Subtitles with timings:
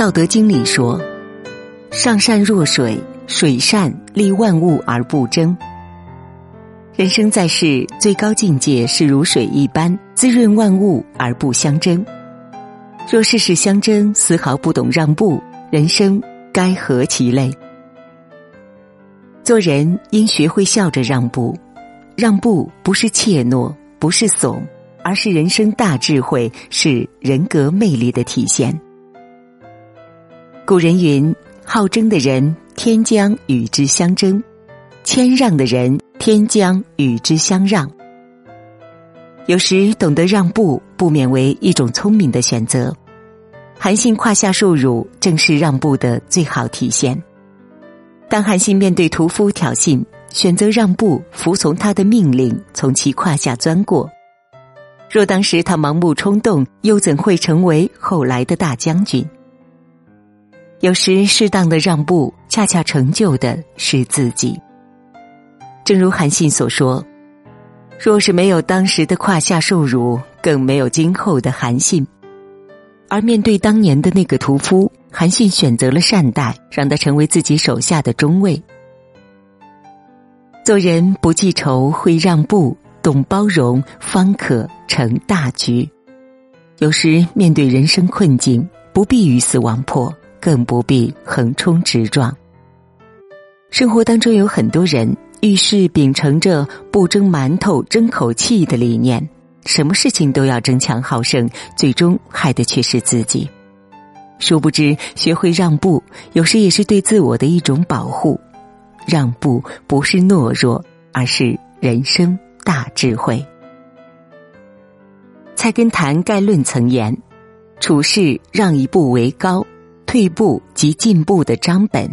[0.00, 0.98] 道德经里说
[1.92, 5.54] ：“上善若水，水善利万物而不争。”
[6.96, 12.02] 人生在世，最高境界是如水一般滋润万物而不相争。
[13.12, 15.38] 若事事相争，丝毫不懂让步，
[15.70, 16.18] 人生
[16.50, 17.52] 该何其累？
[19.44, 21.54] 做人应学会笑着让步，
[22.16, 24.66] 让步不是怯懦，不是怂，
[25.04, 28.74] 而是人生大智慧，是人格魅力的体现。
[30.70, 31.34] 古人云
[31.66, 34.40] ：“好争的人，天将与之相争；
[35.02, 37.90] 谦让的人，天将与之相让。”
[39.46, 42.96] 有时懂得让步，不免为一种聪明的选择。
[43.80, 47.20] 韩信胯下受辱，正是让步的最好体现。
[48.28, 54.08] 当韩信面对屠夫挑衅，选择让步，服从他的命令，从其胯下钻过。
[55.10, 59.28] 若当时他盲目冲动，又怎会成为后来的大将军？
[60.80, 64.58] 有时适当的让步，恰恰成就的是自己。
[65.84, 67.04] 正如韩信所说
[68.00, 72.06] ：“若是没有当时的胯下受辱，更没有今后的韩信。”
[73.10, 78.62] 而面对当年的那个屠夫，韩信选择了善待，让他成为自己手下的中尉。
[80.64, 85.86] 做人不记仇，会让步，懂包容，方可成大局。
[86.78, 90.10] 有时面对人生困境，不必鱼死网破。
[90.40, 92.34] 更不必横冲直撞。
[93.70, 99.28] 生活当中有很多人遇事秉承着不争馒头争口气的理念，
[99.64, 103.48] 什么事情都要争强好胜，最终害的却是自己。
[104.38, 108.40] 殊不知，学会让步，有时也是对自我的一种保护。
[109.06, 113.36] 让步不是懦弱，而是人生大智慧。
[115.54, 117.16] 《菜根谭概论》曾言
[117.80, 119.66] ：“处事让一步为高。”
[120.10, 122.10] 退步即进步的章本。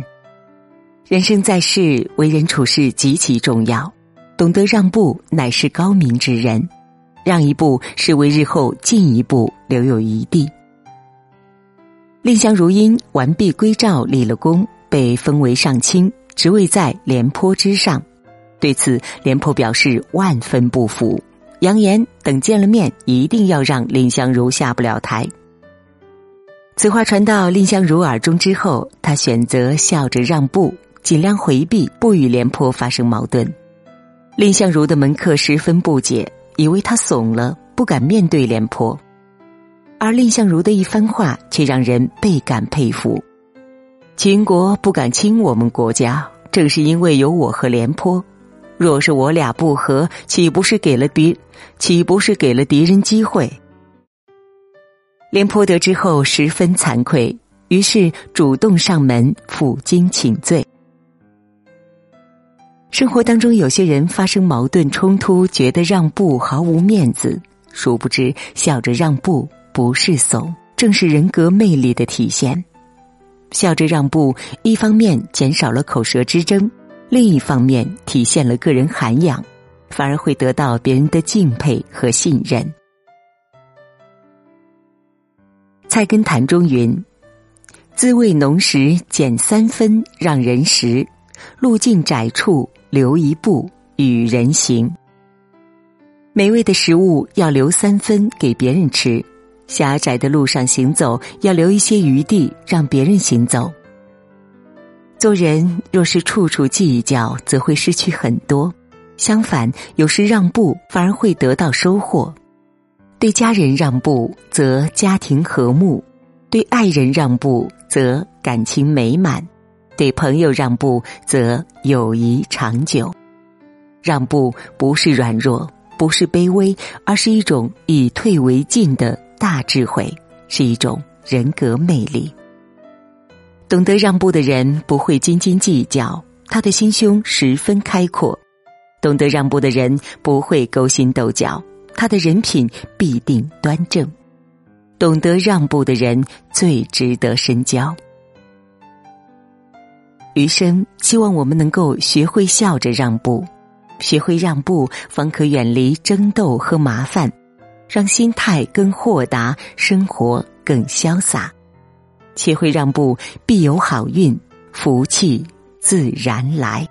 [1.08, 3.92] 人生在世，为人处事极其重要。
[4.38, 6.70] 懂得让步，乃是高明之人。
[7.26, 10.48] 让一步，是为日后进一步留有余地。
[12.22, 18.00] 蔺相如因完璧归赵立了功，被封为上卿，职位在廉颇之上。
[18.60, 21.20] 对此，廉颇表示万分不服，
[21.62, 25.28] 扬言等见了面，一定要让蔺相如下不了台。
[26.78, 30.72] 此话传到蔺相如耳中之后，他选择笑着让步，
[31.02, 33.52] 尽量回避，不与廉颇发生矛盾。
[34.38, 38.96] 蔺相如的门客十分不解，以为他怂了，不敢面对廉颇。
[39.98, 43.20] 而蔺相如的一番话却让人倍感佩服。
[44.16, 48.24] 秦国不敢侵我们国家，正是因为有我和廉颇。
[48.78, 51.40] 若是我俩不和，岂不是给了敌，
[51.80, 53.52] 岂不是给了敌人机会？
[55.30, 60.66] 廉颇得知后十分惭愧，于是主动上门负荆请罪。
[62.92, 67.40] 生活当中，有些人发生矛盾冲突，觉得让步毫无面子，
[67.74, 72.64] 殊不知笑着让步不是怂，正是人格魅力的体现。
[73.52, 74.34] 笑着让步，
[74.64, 76.72] 一方面减少了口舌之争，
[77.10, 79.44] 另一方面体现了个人涵养，
[79.90, 82.74] 反而会得到别人的敬佩和信任。
[85.98, 86.96] 菜根谭中云
[87.98, 91.04] ：“滋味浓时减三分让人食，
[91.58, 94.88] 路径窄处留一步与人行。
[96.34, 99.26] 美味的食物要留三分给别人吃，
[99.66, 103.74] 狭窄的路上行走要留一些余地让别人行走。
[105.18, 108.72] 做人若是处处计较，则会失去很多；
[109.18, 112.32] 相反，有时让步反而会得到收获。”
[113.20, 116.00] 对家人让步，则家庭和睦；
[116.52, 119.42] 对爱人让步，则感情美满；
[119.98, 123.12] 对朋友让步，则友谊长久。
[124.04, 125.68] 让步不是软弱，
[125.98, 126.76] 不是卑微，
[127.06, 130.14] 而是一种以退为进的大智慧，
[130.48, 132.32] 是一种人格魅力。
[133.68, 138.38] 懂得让步的人不会斤斤计较，他的心胸十分开阔；
[139.02, 141.62] 懂得让步的人不会勾心斗角。
[141.98, 144.10] 他的人品必定端正，
[145.00, 146.24] 懂得让步的人
[146.54, 147.94] 最值得深交。
[150.36, 153.44] 余生，希望我们能够学会笑着让步，
[153.98, 157.32] 学会让步，方可远离争斗和麻烦，
[157.90, 161.52] 让心态更豁达，生活更潇洒。
[162.36, 163.18] 学会让步，
[163.48, 164.40] 必有好运，
[164.72, 165.44] 福气
[165.80, 166.88] 自然来。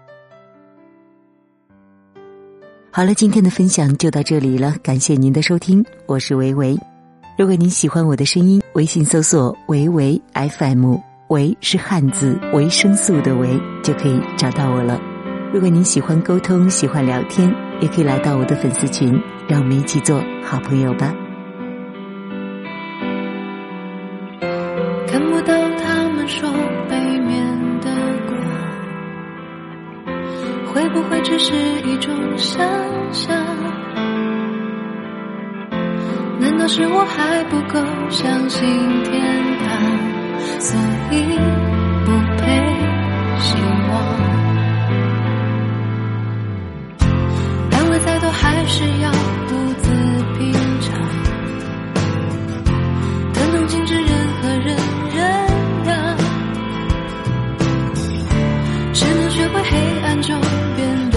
[2.96, 6.74] 好了，今天的分享就到这里了，感谢您的收听，我是维维。
[7.36, 10.94] 如果您喜欢我的声音，微信搜索“维维 FM”，
[11.28, 14.98] 维是汉字维生素的维，就可以找到我了。
[15.52, 19.12] 如果您喜欢沟通，喜欢聊天，也可以来到我的粉丝群，
[19.46, 21.12] 让我们一起做好朋友吧。
[30.96, 31.52] 不会只是
[31.82, 32.58] 一种想
[33.12, 33.36] 象？
[36.40, 37.78] 难道是我还不够
[38.08, 38.66] 相信
[39.04, 39.22] 天
[39.58, 39.68] 堂，
[40.58, 40.74] 所
[41.10, 41.38] 以
[42.06, 42.46] 不配
[43.40, 43.56] 希
[43.90, 43.92] 望？
[47.72, 49.25] 安慰再多还是要。
[59.70, 60.40] 黑暗中
[60.76, 61.15] 变